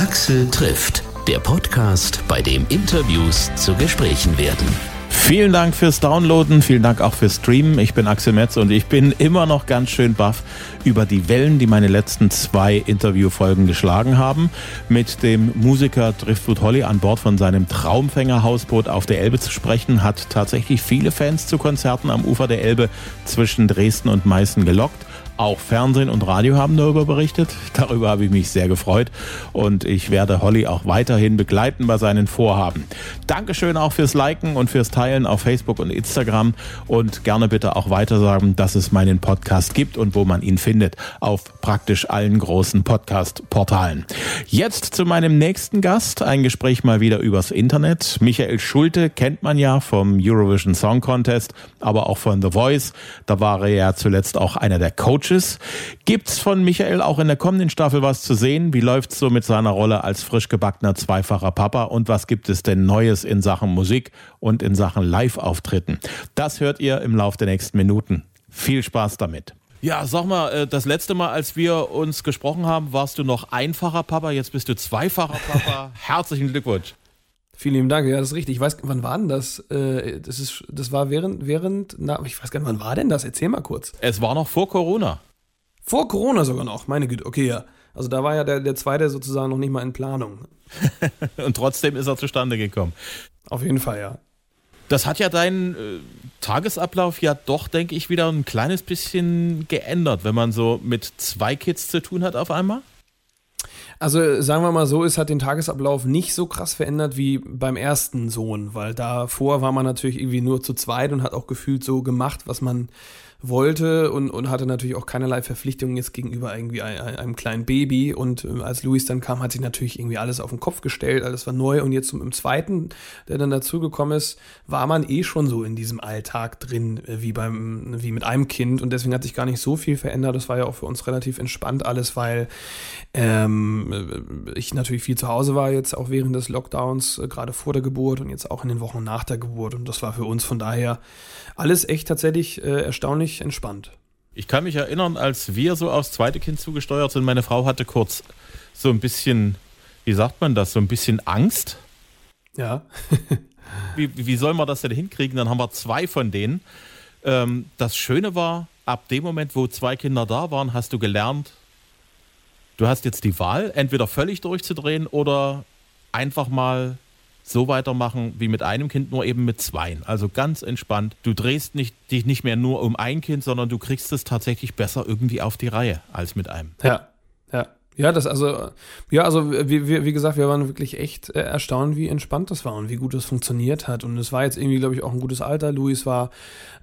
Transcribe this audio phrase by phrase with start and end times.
[0.00, 4.66] Axel trifft, der Podcast, bei dem Interviews zu Gesprächen werden.
[5.10, 7.78] Vielen Dank fürs Downloaden, vielen Dank auch fürs Streamen.
[7.78, 10.42] Ich bin Axel Metz und ich bin immer noch ganz schön baff
[10.84, 14.48] über die Wellen, die meine letzten zwei Interviewfolgen geschlagen haben.
[14.88, 20.02] Mit dem Musiker Driftwood Holly an Bord von seinem Traumfänger-Hausboot auf der Elbe zu sprechen,
[20.02, 22.88] hat tatsächlich viele Fans zu Konzerten am Ufer der Elbe
[23.26, 25.04] zwischen Dresden und Meißen gelockt.
[25.40, 27.48] Auch Fernsehen und Radio haben darüber berichtet.
[27.72, 29.10] Darüber habe ich mich sehr gefreut
[29.54, 32.84] und ich werde Holly auch weiterhin begleiten bei seinen Vorhaben.
[33.26, 36.52] Dankeschön auch fürs Liken und fürs Teilen auf Facebook und Instagram
[36.88, 40.96] und gerne bitte auch weitersagen, dass es meinen Podcast gibt und wo man ihn findet
[41.20, 44.04] auf praktisch allen großen Podcast-Portalen.
[44.46, 48.18] Jetzt zu meinem nächsten Gast, ein Gespräch mal wieder übers Internet.
[48.20, 52.92] Michael Schulte kennt man ja vom Eurovision Song Contest, aber auch von The Voice.
[53.24, 55.58] Da war er ja zuletzt auch einer der Coaches Coaches.
[56.04, 58.74] Gibt's von Michael auch in der kommenden Staffel was zu sehen?
[58.74, 61.84] Wie läuft's so mit seiner Rolle als frisch gebackener zweifacher Papa?
[61.84, 66.00] Und was gibt es denn Neues in Sachen Musik und in Sachen Live-Auftritten?
[66.34, 68.24] Das hört ihr im Laufe der nächsten Minuten.
[68.48, 69.54] Viel Spaß damit.
[69.82, 73.50] Ja, sag mal, äh, das letzte Mal, als wir uns gesprochen haben, warst du noch
[73.52, 75.92] einfacher Papa, jetzt bist du zweifacher Papa.
[76.06, 76.94] Herzlichen Glückwunsch.
[77.60, 78.54] Vielen lieben Dank, ja, das ist richtig.
[78.54, 79.58] Ich weiß, wann war denn das?
[79.68, 83.10] Äh, das, ist, das war während, während, na, ich weiß gar nicht, wann war denn
[83.10, 83.22] das?
[83.22, 83.92] Erzähl mal kurz.
[84.00, 85.20] Es war noch vor Corona.
[85.82, 87.66] Vor Corona sogar noch, meine Güte, okay, ja.
[87.92, 90.46] Also da war ja der, der zweite sozusagen noch nicht mal in Planung.
[91.36, 92.94] Und trotzdem ist er zustande gekommen.
[93.50, 94.18] Auf jeden Fall, ja.
[94.88, 96.00] Das hat ja deinen äh,
[96.40, 101.56] Tagesablauf ja doch, denke ich, wieder ein kleines bisschen geändert, wenn man so mit zwei
[101.56, 102.80] Kids zu tun hat auf einmal.
[104.02, 107.76] Also sagen wir mal so, es hat den Tagesablauf nicht so krass verändert wie beim
[107.76, 111.84] ersten Sohn, weil davor war man natürlich irgendwie nur zu zweit und hat auch gefühlt
[111.84, 112.88] so gemacht, was man
[113.42, 118.12] wollte und, und hatte natürlich auch keinerlei Verpflichtungen jetzt gegenüber irgendwie einem, kleinen Baby.
[118.12, 121.24] Und äh, als Luis dann kam, hat sich natürlich irgendwie alles auf den Kopf gestellt,
[121.24, 121.82] alles war neu.
[121.82, 122.90] Und jetzt im zweiten,
[123.28, 127.32] der dann dazugekommen ist, war man eh schon so in diesem Alltag drin, äh, wie
[127.32, 128.82] beim, wie mit einem Kind.
[128.82, 130.36] Und deswegen hat sich gar nicht so viel verändert.
[130.36, 132.48] Das war ja auch für uns relativ entspannt alles, weil
[133.14, 137.72] ähm, äh, ich natürlich viel zu Hause war jetzt auch während des Lockdowns, gerade vor
[137.72, 139.74] der Geburt und jetzt auch in den Wochen nach der Geburt.
[139.74, 141.00] Und das war für uns von daher
[141.56, 143.92] alles echt tatsächlich äh, erstaunlich entspannt.
[144.34, 147.84] Ich kann mich erinnern, als wir so aufs zweite Kind zugesteuert sind, meine Frau hatte
[147.84, 148.22] kurz
[148.72, 149.56] so ein bisschen,
[150.04, 151.76] wie sagt man das, so ein bisschen Angst.
[152.56, 152.82] Ja.
[153.96, 155.36] wie, wie soll man das denn hinkriegen?
[155.36, 156.60] Dann haben wir zwei von denen.
[157.24, 161.52] Ähm, das Schöne war, ab dem Moment, wo zwei Kinder da waren, hast du gelernt,
[162.76, 165.64] du hast jetzt die Wahl, entweder völlig durchzudrehen oder
[166.12, 166.98] einfach mal
[167.50, 170.02] so weitermachen wie mit einem Kind, nur eben mit zweien.
[170.04, 171.16] Also ganz entspannt.
[171.22, 174.74] Du drehst nicht, dich nicht mehr nur um ein Kind, sondern du kriegst es tatsächlich
[174.74, 176.72] besser irgendwie auf die Reihe als mit einem.
[176.82, 177.08] Ja,
[177.52, 177.66] ja.
[178.00, 178.70] Ja, das also,
[179.10, 182.64] ja, also wie, wie, wie gesagt, wir waren wirklich echt äh, erstaunt, wie entspannt das
[182.64, 184.04] war und wie gut das funktioniert hat.
[184.04, 185.70] Und es war jetzt irgendwie, glaube ich, auch ein gutes Alter.
[185.70, 186.30] Luis war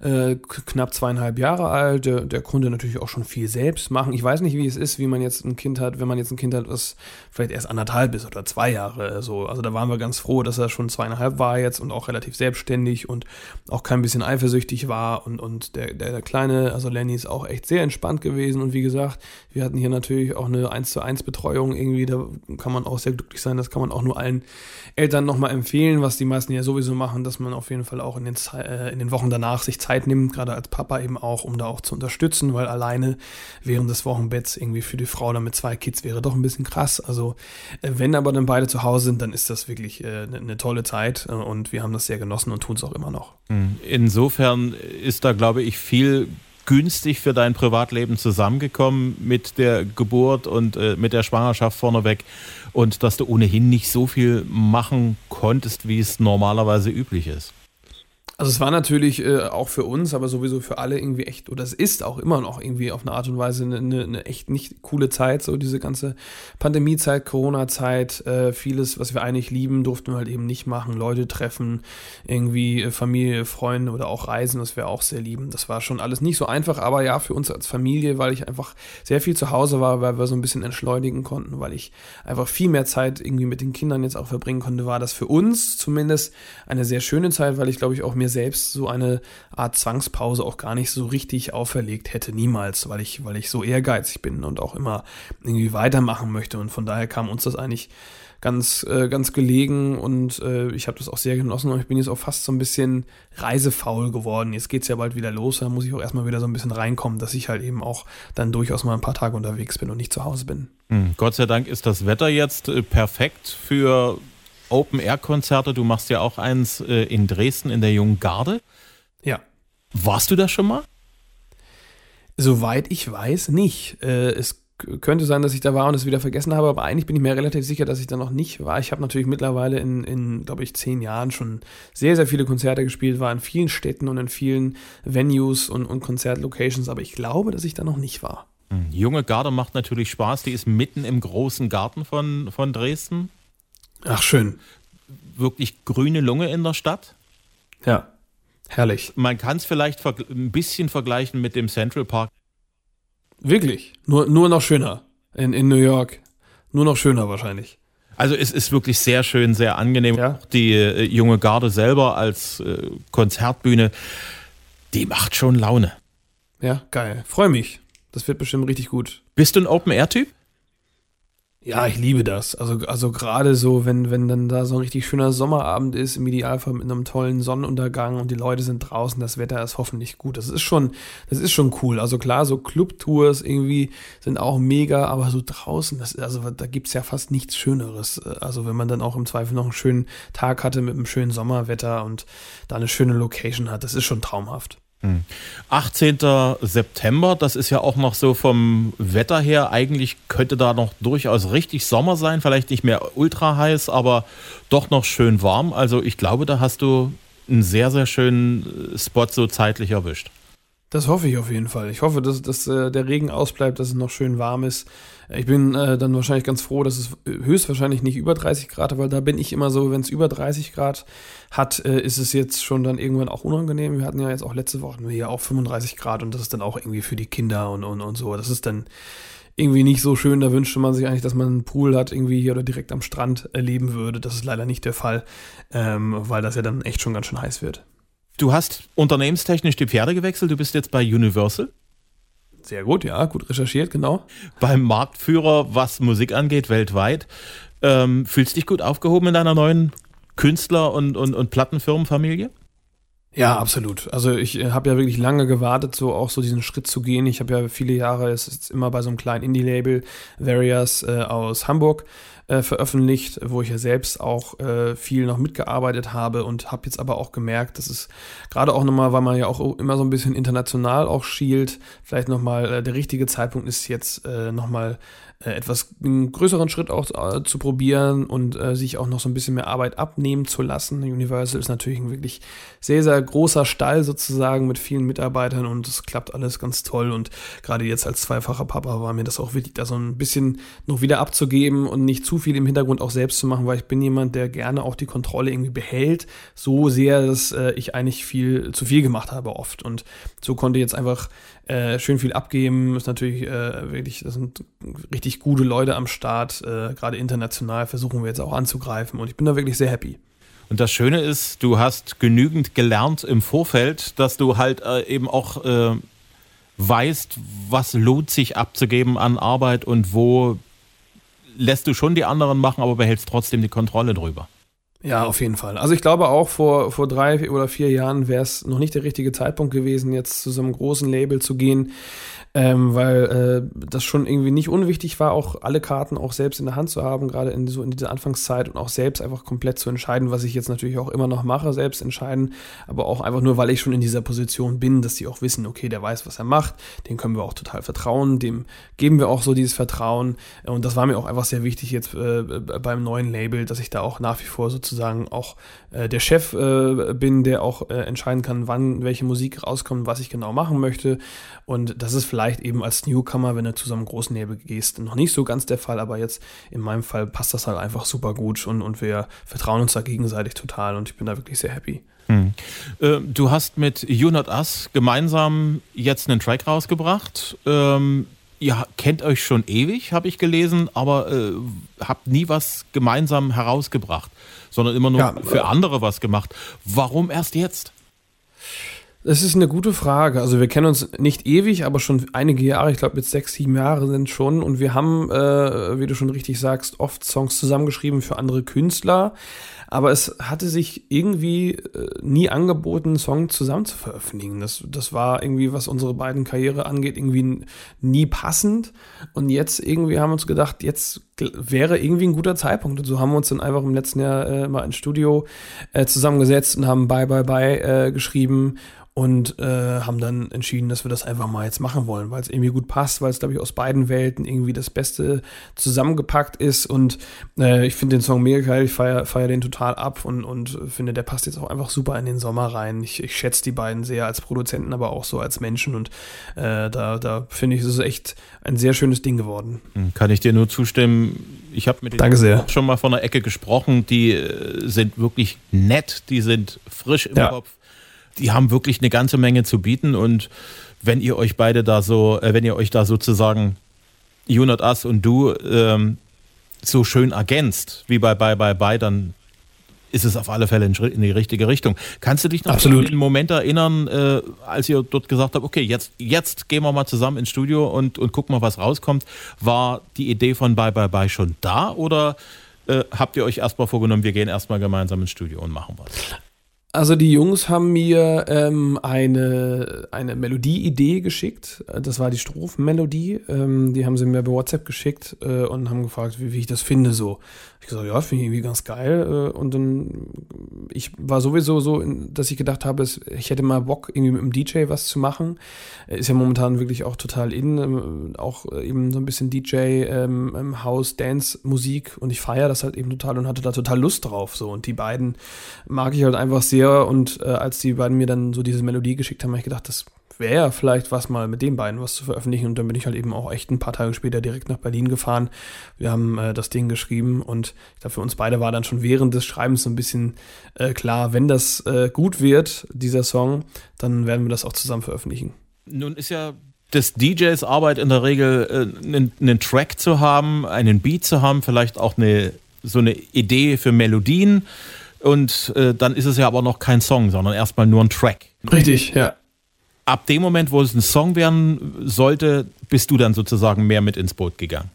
[0.00, 4.12] äh, knapp zweieinhalb Jahre alt, der, der konnte natürlich auch schon viel selbst machen.
[4.12, 6.30] Ich weiß nicht, wie es ist, wie man jetzt ein Kind hat, wenn man jetzt
[6.30, 6.94] ein Kind hat, was
[7.32, 9.46] vielleicht erst anderthalb ist oder zwei Jahre so.
[9.46, 12.36] Also da waren wir ganz froh, dass er schon zweieinhalb war jetzt und auch relativ
[12.36, 13.24] selbstständig und
[13.68, 15.26] auch kein bisschen eifersüchtig war.
[15.26, 18.62] Und, und der, der, der Kleine, also Lenny, ist auch echt sehr entspannt gewesen.
[18.62, 19.20] Und wie gesagt,
[19.52, 22.26] wir hatten hier natürlich auch eine 1 zu 1 Betreuung irgendwie, da
[22.58, 23.56] kann man auch sehr glücklich sein.
[23.56, 24.42] Das kann man auch nur allen
[24.96, 28.16] Eltern nochmal empfehlen, was die meisten ja sowieso machen, dass man auf jeden Fall auch
[28.16, 31.44] in den, äh, in den Wochen danach sich Zeit nimmt, gerade als Papa eben auch,
[31.44, 33.16] um da auch zu unterstützen, weil alleine
[33.62, 36.64] während des Wochenbetts irgendwie für die Frau dann mit zwei Kids wäre doch ein bisschen
[36.64, 37.00] krass.
[37.00, 37.36] Also
[37.82, 40.56] äh, wenn aber dann beide zu Hause sind, dann ist das wirklich äh, eine ne
[40.56, 43.34] tolle Zeit äh, und wir haben das sehr genossen und tun es auch immer noch.
[43.88, 46.28] Insofern ist da, glaube ich, viel
[46.68, 52.24] günstig für dein Privatleben zusammengekommen mit der Geburt und äh, mit der Schwangerschaft vorneweg
[52.74, 57.54] und dass du ohnehin nicht so viel machen konntest, wie es normalerweise üblich ist.
[58.40, 61.64] Also es war natürlich äh, auch für uns, aber sowieso für alle irgendwie echt, oder
[61.64, 64.48] es ist auch immer noch irgendwie auf eine Art und Weise eine, eine, eine echt
[64.48, 66.14] nicht coole Zeit, so diese ganze
[66.60, 71.26] Pandemiezeit, Corona-Zeit, äh, vieles, was wir eigentlich lieben, durften wir halt eben nicht machen, Leute
[71.26, 71.82] treffen,
[72.28, 75.50] irgendwie äh, Familie, Freunde oder auch Reisen, was wir auch sehr lieben.
[75.50, 78.46] Das war schon alles nicht so einfach, aber ja, für uns als Familie, weil ich
[78.46, 81.90] einfach sehr viel zu Hause war, weil wir so ein bisschen entschleunigen konnten, weil ich
[82.22, 85.26] einfach viel mehr Zeit irgendwie mit den Kindern jetzt auch verbringen konnte, war das für
[85.26, 86.32] uns zumindest
[86.68, 89.20] eine sehr schöne Zeit, weil ich glaube ich auch mir mir selbst so eine
[89.50, 93.64] Art Zwangspause auch gar nicht so richtig auferlegt hätte, niemals, weil ich, weil ich so
[93.64, 95.04] ehrgeizig bin und auch immer
[95.42, 96.58] irgendwie weitermachen möchte.
[96.58, 97.88] Und von daher kam uns das eigentlich
[98.40, 101.96] ganz, äh, ganz gelegen und äh, ich habe das auch sehr genossen und ich bin
[101.96, 103.04] jetzt auch fast so ein bisschen
[103.36, 104.52] reisefaul geworden.
[104.52, 106.70] Jetzt geht's ja bald wieder los, da muss ich auch erstmal wieder so ein bisschen
[106.70, 108.04] reinkommen, dass ich halt eben auch
[108.36, 110.68] dann durchaus mal ein paar Tage unterwegs bin und nicht zu Hause bin.
[110.88, 114.18] Hm, Gott sei Dank ist das Wetter jetzt äh, perfekt für
[114.68, 115.74] Open-Air-Konzerte.
[115.74, 118.60] Du machst ja auch eins äh, in Dresden in der Jungen Garde.
[119.22, 119.40] Ja.
[119.92, 120.82] Warst du da schon mal?
[122.36, 124.02] Soweit ich weiß, nicht.
[124.02, 124.62] Äh, es
[125.00, 127.22] könnte sein, dass ich da war und es wieder vergessen habe, aber eigentlich bin ich
[127.22, 128.78] mir relativ sicher, dass ich da noch nicht war.
[128.78, 131.60] Ich habe natürlich mittlerweile in, in glaube ich, zehn Jahren schon
[131.92, 136.00] sehr, sehr viele Konzerte gespielt, war in vielen Städten und in vielen Venues und, und
[136.00, 138.46] Konzertlocations, aber ich glaube, dass ich da noch nicht war.
[138.70, 140.44] Hm, Junge Garde macht natürlich Spaß.
[140.44, 143.30] Die ist mitten im großen Garten von, von Dresden.
[144.04, 144.60] Ach, schön.
[145.36, 147.14] Wirklich grüne Lunge in der Stadt.
[147.84, 148.08] Ja,
[148.68, 149.12] herrlich.
[149.16, 152.30] Man kann es vielleicht ein bisschen vergleichen mit dem Central Park
[153.40, 153.92] Wirklich.
[154.06, 155.02] Nur, nur noch schöner.
[155.34, 156.20] In, in New York.
[156.72, 157.78] Nur noch schöner wahrscheinlich.
[158.16, 160.16] Also es ist wirklich sehr schön, sehr angenehm.
[160.16, 160.38] Ja.
[160.52, 163.92] Die äh, junge Garde selber als äh, Konzertbühne,
[164.92, 165.92] die macht schon Laune.
[166.60, 167.24] Ja, geil.
[167.28, 167.80] Freue mich.
[168.10, 169.22] Das wird bestimmt richtig gut.
[169.36, 170.28] Bist du ein Open-Air-Typ?
[171.68, 172.54] Ja, ich liebe das.
[172.54, 176.26] Also, also gerade so, wenn, wenn dann da so ein richtig schöner Sommerabend ist, im
[176.26, 180.38] Idealfall mit einem tollen Sonnenuntergang und die Leute sind draußen, das Wetter ist hoffentlich gut.
[180.38, 180.92] Das ist schon,
[181.28, 182.00] das ist schon cool.
[182.00, 186.94] Also klar, so Clubtours irgendwie sind auch mega, aber so draußen, das, also da gibt's
[186.94, 188.18] ja fast nichts Schöneres.
[188.18, 191.32] Also wenn man dann auch im Zweifel noch einen schönen Tag hatte mit einem schönen
[191.32, 192.24] Sommerwetter und
[192.68, 194.78] da eine schöne Location hat, das ist schon traumhaft.
[195.68, 196.18] 18.
[196.20, 196.56] Hm.
[196.60, 201.52] September, das ist ja auch noch so vom Wetter her, eigentlich könnte da noch durchaus
[201.52, 204.24] richtig Sommer sein, vielleicht nicht mehr ultra heiß, aber
[204.68, 205.72] doch noch schön warm.
[205.72, 207.12] Also ich glaube, da hast du
[207.48, 210.30] einen sehr, sehr schönen Spot so zeitlich erwischt.
[210.90, 211.90] Das hoffe ich auf jeden Fall.
[211.90, 214.88] Ich hoffe, dass, dass äh, der Regen ausbleibt, dass es noch schön warm ist.
[215.28, 219.10] Ich bin äh, dann wahrscheinlich ganz froh, dass es höchstwahrscheinlich nicht über 30 Grad, weil
[219.10, 221.04] da bin ich immer so, wenn es über 30 Grad
[221.50, 223.98] hat, äh, ist es jetzt schon dann irgendwann auch unangenehm.
[223.98, 226.62] Wir hatten ja jetzt auch letzte Woche hier auch 35 Grad und das ist dann
[226.62, 228.34] auch irgendwie für die Kinder und, und, und so.
[228.38, 228.86] Das ist dann
[229.56, 230.40] irgendwie nicht so schön.
[230.40, 233.02] Da wünschte man sich eigentlich, dass man einen Pool hat, irgendwie hier oder direkt am
[233.02, 234.20] Strand erleben würde.
[234.20, 235.24] Das ist leider nicht der Fall,
[235.70, 237.84] ähm, weil das ja dann echt schon ganz schön heiß wird.
[238.38, 240.50] Du hast unternehmenstechnisch die Pferde gewechselt.
[240.50, 241.70] Du bist jetzt bei Universal.
[242.62, 244.24] Sehr gut, ja, gut recherchiert, genau.
[244.60, 247.26] Beim Marktführer, was Musik angeht, weltweit.
[247.82, 249.92] Ähm, fühlst dich gut aufgehoben in deiner neuen
[250.36, 252.50] Künstler- und, und, und Plattenfirmenfamilie?
[253.38, 254.12] Ja, absolut.
[254.12, 257.24] Also ich äh, habe ja wirklich lange gewartet, so auch so diesen Schritt zu gehen.
[257.26, 260.02] Ich habe ja viele Jahre, es ist immer bei so einem kleinen Indie-Label,
[260.40, 262.04] Various äh, aus Hamburg,
[262.48, 266.98] äh, veröffentlicht, wo ich ja selbst auch äh, viel noch mitgearbeitet habe und habe jetzt
[266.98, 268.08] aber auch gemerkt, dass es
[268.50, 272.26] gerade auch nochmal, weil man ja auch immer so ein bisschen international auch schielt, vielleicht
[272.28, 274.98] nochmal äh, der richtige Zeitpunkt ist jetzt äh, nochmal
[275.40, 279.34] etwas einen größeren Schritt auch äh, zu probieren und äh, sich auch noch so ein
[279.34, 281.00] bisschen mehr Arbeit abnehmen zu lassen.
[281.04, 282.40] Universal ist natürlich ein wirklich
[282.80, 287.30] sehr, sehr großer Stall sozusagen mit vielen Mitarbeitern und es klappt alles ganz toll und
[287.62, 291.02] gerade jetzt als zweifacher Papa war mir das auch wichtig, da so ein bisschen noch
[291.02, 294.02] wieder abzugeben und nicht zu viel im Hintergrund auch selbst zu machen, weil ich bin
[294.02, 298.72] jemand, der gerne auch die Kontrolle irgendwie behält, so sehr, dass äh, ich eigentlich viel
[298.72, 300.04] zu viel gemacht habe oft und
[300.40, 301.28] so konnte jetzt einfach
[301.68, 302.96] äh, schön viel abgeben.
[302.96, 304.64] Ist natürlich äh, wirklich, das sind
[305.12, 306.62] richtig gute Leute am Start.
[306.62, 310.18] Äh, Gerade international versuchen wir jetzt auch anzugreifen und ich bin da wirklich sehr happy.
[310.70, 315.28] Und das Schöne ist, du hast genügend gelernt im Vorfeld, dass du halt äh, eben
[315.28, 315.96] auch äh,
[316.76, 317.38] weißt,
[317.70, 320.58] was lohnt sich abzugeben an Arbeit und wo
[321.56, 324.48] lässt du schon die anderen machen, aber behältst trotzdem die Kontrolle drüber.
[325.02, 325.78] Ja, auf jeden Fall.
[325.78, 329.04] Also ich glaube auch vor, vor drei oder vier Jahren wäre es noch nicht der
[329.04, 331.92] richtige Zeitpunkt gewesen, jetzt zu so einem großen Label zu gehen
[332.58, 336.66] ähm, weil äh, das schon irgendwie nicht unwichtig war, auch alle Karten auch selbst in
[336.66, 339.78] der Hand zu haben, gerade in, so in dieser Anfangszeit und auch selbst einfach komplett
[339.78, 342.54] zu entscheiden, was ich jetzt natürlich auch immer noch mache, selbst entscheiden,
[342.88, 345.66] aber auch einfach nur, weil ich schon in dieser Position bin, dass die auch wissen,
[345.68, 346.74] okay, der weiß, was er macht,
[347.08, 348.64] dem können wir auch total vertrauen, dem
[348.96, 350.34] geben wir auch so dieses Vertrauen.
[350.66, 353.88] Und das war mir auch einfach sehr wichtig jetzt äh, beim neuen Label, dass ich
[353.88, 355.54] da auch nach wie vor sozusagen auch
[355.92, 360.18] äh, der Chef äh, bin, der auch äh, entscheiden kann, wann welche Musik rauskommt, was
[360.18, 361.18] ich genau machen möchte.
[361.66, 364.56] Und das ist vielleicht vielleicht eben als Newcomer, wenn du zu so einem großen Nebel
[364.56, 367.76] gehst, noch nicht so ganz der Fall, aber jetzt in meinem Fall passt das halt
[367.76, 371.36] einfach super gut und, und wir vertrauen uns da gegenseitig total und ich bin da
[371.36, 372.02] wirklich sehr happy.
[372.28, 372.52] Hm.
[373.00, 377.56] du hast mit You Not Us gemeinsam jetzt einen Track rausgebracht.
[377.64, 378.26] Ähm,
[378.60, 381.52] ihr kennt euch schon ewig, habe ich gelesen, aber äh,
[382.00, 384.30] habt nie was gemeinsam herausgebracht,
[384.68, 386.54] sondern immer nur ja, für andere was gemacht.
[386.84, 387.92] Warum erst jetzt?
[389.28, 390.40] Das ist eine gute Frage.
[390.40, 392.90] Also wir kennen uns nicht ewig, aber schon einige Jahre.
[392.90, 394.62] Ich glaube, jetzt sechs, sieben Jahre sind schon.
[394.62, 399.34] Und wir haben, äh, wie du schon richtig sagst, oft Songs zusammengeschrieben für andere Künstler.
[399.86, 404.60] Aber es hatte sich irgendwie äh, nie angeboten, einen Song zusammen zu veröffentlichen.
[404.60, 407.66] Das, das war irgendwie, was unsere beiden Karriere angeht, irgendwie
[408.00, 408.94] nie passend.
[409.34, 412.98] Und jetzt irgendwie haben wir uns gedacht, jetzt wäre irgendwie ein guter Zeitpunkt.
[412.98, 415.46] Und so haben wir uns dann einfach im letzten Jahr äh, mal ins Studio
[415.92, 418.78] äh, zusammengesetzt und haben Bye Bye Bye äh, geschrieben
[419.18, 422.48] und äh, haben dann entschieden, dass wir das einfach mal jetzt machen wollen, weil es
[422.48, 425.42] irgendwie gut passt, weil es, glaube ich, aus beiden Welten irgendwie das Beste
[425.74, 427.18] zusammengepackt ist und
[427.58, 430.78] äh, ich finde den Song mega geil, ich feiere feier den total ab und, und
[430.88, 433.02] finde, der passt jetzt auch einfach super in den Sommer rein.
[433.02, 436.10] Ich, ich schätze die beiden sehr als Produzenten, aber auch so als Menschen und
[436.54, 439.80] äh, da, da finde ich, es ist echt ein sehr schönes Ding geworden.
[439.94, 441.58] Hm, kann ich dir nur zustimmen.
[441.72, 446.22] Ich habe mit denen schon mal von der Ecke gesprochen, die äh, sind wirklich nett,
[446.28, 447.48] die sind frisch im ja.
[447.48, 447.68] Kopf
[448.38, 450.48] die haben wirklich eine ganze Menge zu bieten und
[451.02, 453.76] wenn ihr euch beide da so, äh, wenn ihr euch da sozusagen
[454.46, 456.18] You Not Us und du ähm,
[456.82, 459.34] so schön ergänzt, wie bei Bye Bye Bye, dann
[460.10, 461.96] ist es auf alle Fälle in die richtige Richtung.
[462.20, 463.04] Kannst du dich noch Absolut.
[463.04, 466.92] an den Moment erinnern, äh, als ihr dort gesagt habt, okay, jetzt, jetzt gehen wir
[466.92, 469.24] mal zusammen ins Studio und, und gucken mal, was rauskommt.
[469.60, 472.36] War die Idee von Bye Bye Bye schon da oder
[472.86, 476.38] äh, habt ihr euch erstmal vorgenommen, wir gehen erstmal gemeinsam ins Studio und machen was?
[476.90, 481.84] Also die Jungs haben mir ähm, eine, eine Melodieidee geschickt.
[481.86, 483.40] Das war die Strophenmelodie.
[483.46, 486.66] Ähm, die haben sie mir bei WhatsApp geschickt äh, und haben gefragt, wie, wie ich
[486.66, 487.40] das finde so.
[487.82, 489.20] Ich gesagt, ja, finde ich irgendwie ganz geil.
[489.20, 490.28] Äh, und dann,
[490.90, 494.52] ich war sowieso so, dass ich gedacht habe, ich hätte mal Bock, irgendwie mit dem
[494.52, 495.60] DJ was zu machen.
[496.06, 500.82] Ist ja momentan wirklich auch total in, ähm, auch eben so ein bisschen DJ, ähm,
[500.84, 504.24] House, Dance, Musik und ich feiere das halt eben total und hatte da total Lust
[504.24, 504.56] drauf.
[504.56, 504.70] So.
[504.70, 505.36] Und die beiden
[505.86, 506.77] mag ich halt einfach sehr.
[506.86, 509.88] Und äh, als die beiden mir dann so diese Melodie geschickt haben, habe ich gedacht,
[509.88, 510.06] das
[510.38, 512.66] wäre vielleicht was mal mit den beiden was zu veröffentlichen.
[512.66, 515.08] Und dann bin ich halt eben auch echt ein paar Tage später direkt nach Berlin
[515.08, 515.50] gefahren.
[515.96, 519.02] Wir haben äh, das Ding geschrieben und ich glaube, für uns beide war dann schon
[519.02, 520.34] während des Schreibens so ein bisschen
[520.74, 523.64] äh, klar, wenn das äh, gut wird, dieser Song,
[523.98, 525.54] dann werden wir das auch zusammen veröffentlichen.
[525.86, 526.52] Nun ist ja
[526.92, 531.42] des DJs Arbeit in der Regel, äh, einen, einen Track zu haben, einen Beat zu
[531.42, 534.66] haben, vielleicht auch eine so eine Idee für Melodien.
[535.20, 538.46] Und äh, dann ist es ja aber noch kein Song, sondern erstmal nur ein Track.
[538.72, 539.34] Richtig, ja
[540.08, 544.16] ab dem Moment, wo es ein Song werden sollte, bist du dann sozusagen mehr mit
[544.16, 544.90] ins Boot gegangen.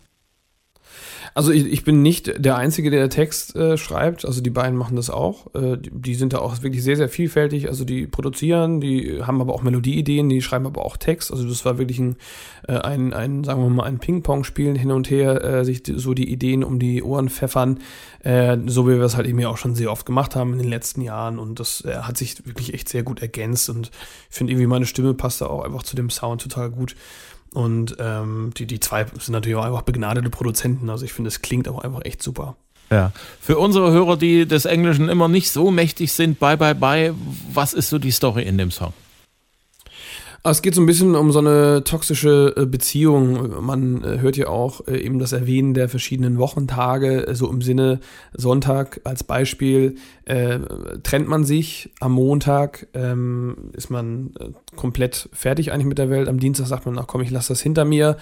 [1.35, 4.25] Also ich, ich bin nicht der Einzige, der Text äh, schreibt.
[4.25, 5.53] Also die beiden machen das auch.
[5.55, 7.69] Äh, die, die, sind da auch wirklich sehr, sehr vielfältig.
[7.69, 11.31] Also die produzieren, die haben aber auch Melodieideen, die schreiben aber auch Text.
[11.31, 12.17] Also das war wirklich ein,
[12.67, 16.31] äh, ein, ein sagen wir mal, ein Ping-Pong-Spielen hin und her, äh, sich so die
[16.31, 17.79] Ideen um die Ohren pfeffern.
[18.19, 20.59] Äh, so wie wir es halt eben ja auch schon sehr oft gemacht haben in
[20.59, 21.39] den letzten Jahren.
[21.39, 23.69] Und das äh, hat sich wirklich echt sehr gut ergänzt.
[23.69, 23.89] Und
[24.29, 26.95] ich finde irgendwie meine Stimme passt da auch einfach zu dem Sound total gut.
[27.53, 30.89] Und ähm, die, die zwei sind natürlich auch einfach begnadete Produzenten.
[30.89, 32.55] Also ich finde, es klingt auch einfach echt super.
[32.89, 33.11] Ja.
[33.39, 37.13] Für unsere Hörer, die des Englischen immer nicht so mächtig sind, bye bye bye,
[37.51, 38.93] was ist so die Story in dem Song?
[40.45, 43.63] Es geht so ein bisschen um so eine toxische äh, Beziehung.
[43.63, 48.01] Man äh, hört ja auch äh, eben das Erwähnen der verschiedenen Wochentage, so im Sinne
[48.33, 49.95] Sonntag als Beispiel.
[50.25, 50.59] Äh,
[51.01, 54.33] trennt man sich am Montag, ähm, ist man
[54.75, 56.27] komplett fertig eigentlich mit der Welt.
[56.27, 58.17] Am Dienstag sagt man, ach komm, ich lasse das hinter mir.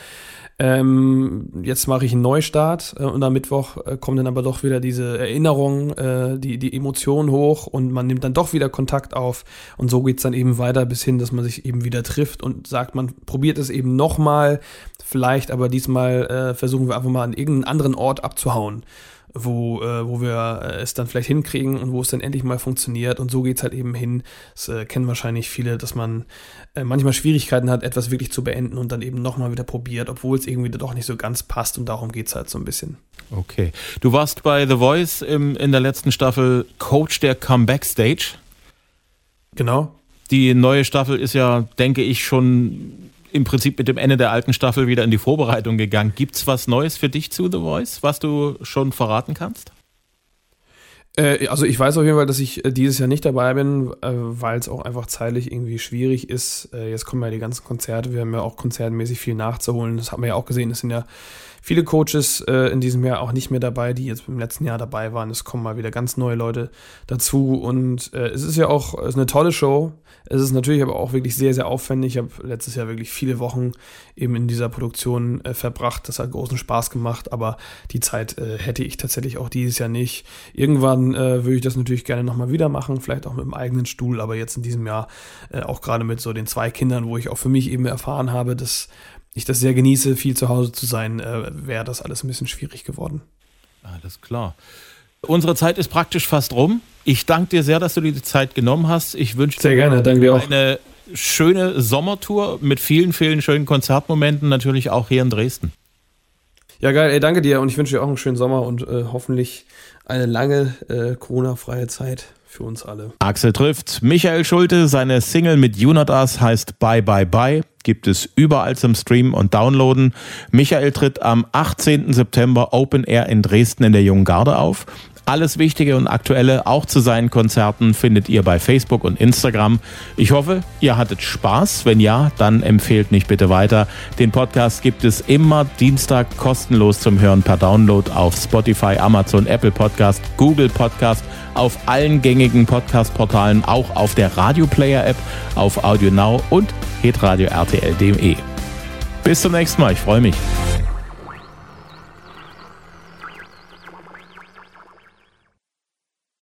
[0.60, 5.18] Ähm, jetzt mache ich einen Neustart und am Mittwoch kommen dann aber doch wieder diese
[5.18, 9.44] Erinnerungen, äh, die, die Emotionen hoch und man nimmt dann doch wieder Kontakt auf
[9.78, 12.44] und so geht es dann eben weiter bis hin, dass man sich eben wieder trifft
[12.44, 14.60] und sagt, man probiert es eben nochmal,
[15.04, 18.86] vielleicht aber diesmal äh, versuchen wir einfach mal an irgendeinen anderen Ort abzuhauen
[19.34, 22.60] wo, äh, wo wir äh, es dann vielleicht hinkriegen und wo es dann endlich mal
[22.60, 23.20] funktioniert.
[23.20, 24.24] Und so geht es halt eben hin.
[24.54, 26.26] Das äh, kennen wahrscheinlich viele, dass man
[26.76, 30.38] äh, manchmal Schwierigkeiten hat, etwas wirklich zu beenden und dann eben nochmal wieder probiert, obwohl
[30.38, 31.78] es irgendwie doch nicht so ganz passt.
[31.78, 32.98] Und darum geht es halt so ein bisschen.
[33.32, 33.72] Okay.
[34.02, 38.36] Du warst bei The Voice im, in der letzten Staffel Coach der Comeback Stage.
[39.56, 39.96] Genau.
[40.32, 44.54] Die neue Staffel ist ja, denke ich, schon im Prinzip mit dem Ende der alten
[44.54, 46.14] Staffel wieder in die Vorbereitung gegangen.
[46.16, 49.72] Gibt es was Neues für dich zu The Voice, was du schon verraten kannst?
[51.18, 53.92] Äh, also ich weiß auf jeden Fall, dass ich äh, dieses Jahr nicht dabei bin,
[54.02, 56.70] äh, weil es auch einfach zeitlich irgendwie schwierig ist.
[56.74, 59.98] Jetzt kommen ja die ganzen Konzerte, wir haben ja auch konzertmäßig viel nachzuholen.
[59.98, 60.72] Das haben wir ja auch gesehen.
[60.72, 61.06] Es sind ja
[61.62, 64.80] viele Coaches äh, in diesem Jahr auch nicht mehr dabei, die jetzt im letzten Jahr
[64.80, 65.30] dabei waren.
[65.30, 66.72] Es kommen mal wieder ganz neue Leute
[67.08, 69.94] dazu und äh, es ist ja auch ist eine tolle Show.
[70.26, 72.14] Es ist natürlich aber auch wirklich sehr, sehr aufwendig.
[72.14, 73.74] Ich habe letztes Jahr wirklich viele Wochen
[74.16, 76.08] eben in dieser Produktion äh, verbracht.
[76.08, 77.58] Das hat großen Spaß gemacht, aber
[77.92, 80.26] die Zeit äh, hätte ich tatsächlich auch dieses Jahr nicht.
[80.54, 83.86] Irgendwann äh, würde ich das natürlich gerne nochmal wieder machen, vielleicht auch mit dem eigenen
[83.86, 85.08] Stuhl, aber jetzt in diesem Jahr
[85.52, 88.32] äh, auch gerade mit so den zwei Kindern, wo ich auch für mich eben erfahren
[88.32, 88.88] habe, dass
[89.34, 92.48] ich das sehr genieße, viel zu Hause zu sein, äh, wäre das alles ein bisschen
[92.48, 93.22] schwierig geworden.
[93.84, 94.56] Alles klar.
[95.22, 96.82] Unsere Zeit ist praktisch fast rum.
[97.04, 99.16] Ich danke dir sehr, dass du dir die Zeit genommen hast.
[99.16, 100.46] Ich wünsche dir gerne, danke auch.
[100.46, 100.80] eine
[101.14, 105.74] schöne Sommertour mit vielen, vielen schönen Konzertmomenten, natürlich auch hier in Dresden.
[106.80, 109.06] Ja, geil, ey, danke dir und ich wünsche dir auch einen schönen Sommer und äh,
[109.12, 109.66] hoffentlich
[110.06, 113.14] eine lange äh, Corona-freie Zeit für uns alle.
[113.20, 114.88] Axel trifft Michael Schulte.
[114.88, 117.62] Seine Single mit You Not Us heißt Bye Bye Bye.
[117.84, 120.14] Gibt es überall zum Streamen und Downloaden.
[120.52, 122.14] Michael tritt am 18.
[122.14, 124.86] September Open Air in Dresden in der Jungen Garde auf.
[125.26, 129.80] Alles Wichtige und Aktuelle auch zu seinen Konzerten findet ihr bei Facebook und Instagram.
[130.18, 131.86] Ich hoffe, ihr hattet Spaß.
[131.86, 133.88] Wenn ja, dann empfehlt mich bitte weiter.
[134.20, 139.72] Den Podcast gibt es immer Dienstag kostenlos zum Hören per Download auf Spotify, Amazon, Apple
[139.72, 141.24] Podcast, Google Podcast,
[141.54, 145.18] auf allen gängigen Podcast-Portalen, auch auf der Radio Player App,
[145.56, 148.36] auf Audio Now und hitradio RTL.de.
[149.24, 149.94] Bis zum nächsten Mal.
[149.94, 150.36] Ich freue mich.